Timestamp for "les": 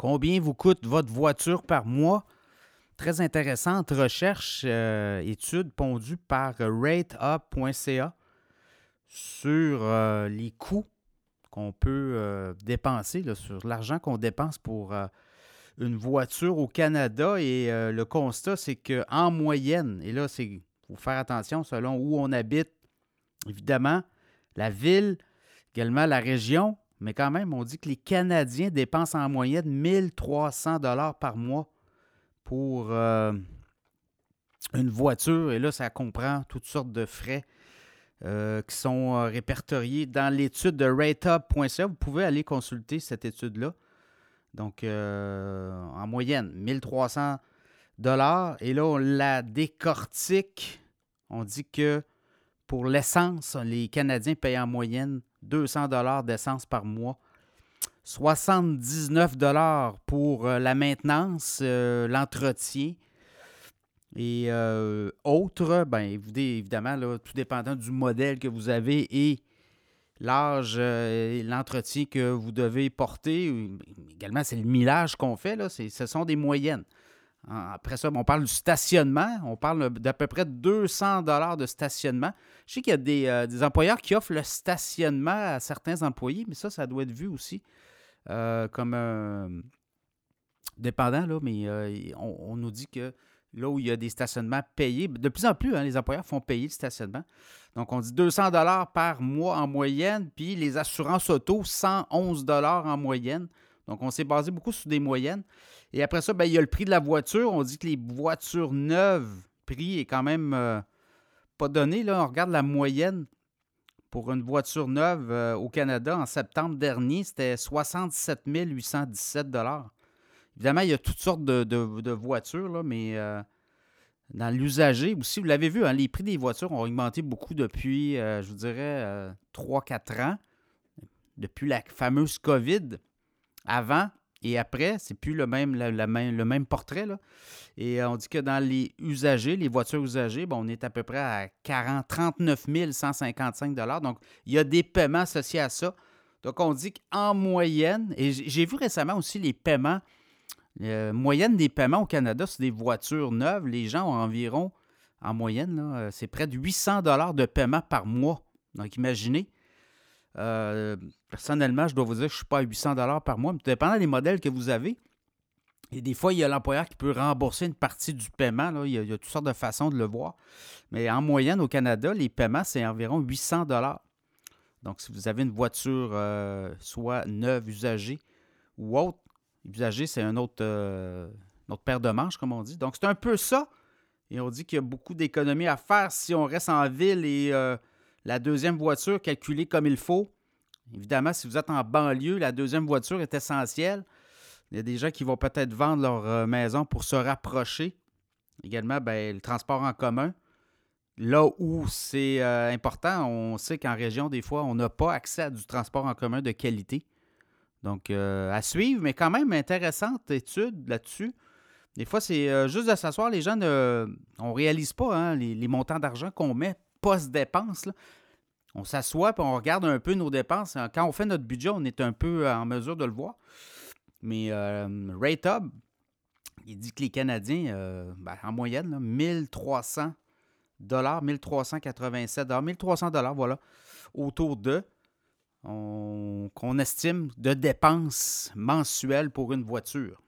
10.30-10.52, 27.88-27.96, 53.64-53.88, 95.82-95.96, 100.56-100.76, 107.88-107.98, 125.92-126.06, 138.62-138.94, 139.56-139.68, 149.38-149.52, 153.66-153.88, 172.14-172.28, 213.30-213.42, 215.34-215.68, 227.02-227.10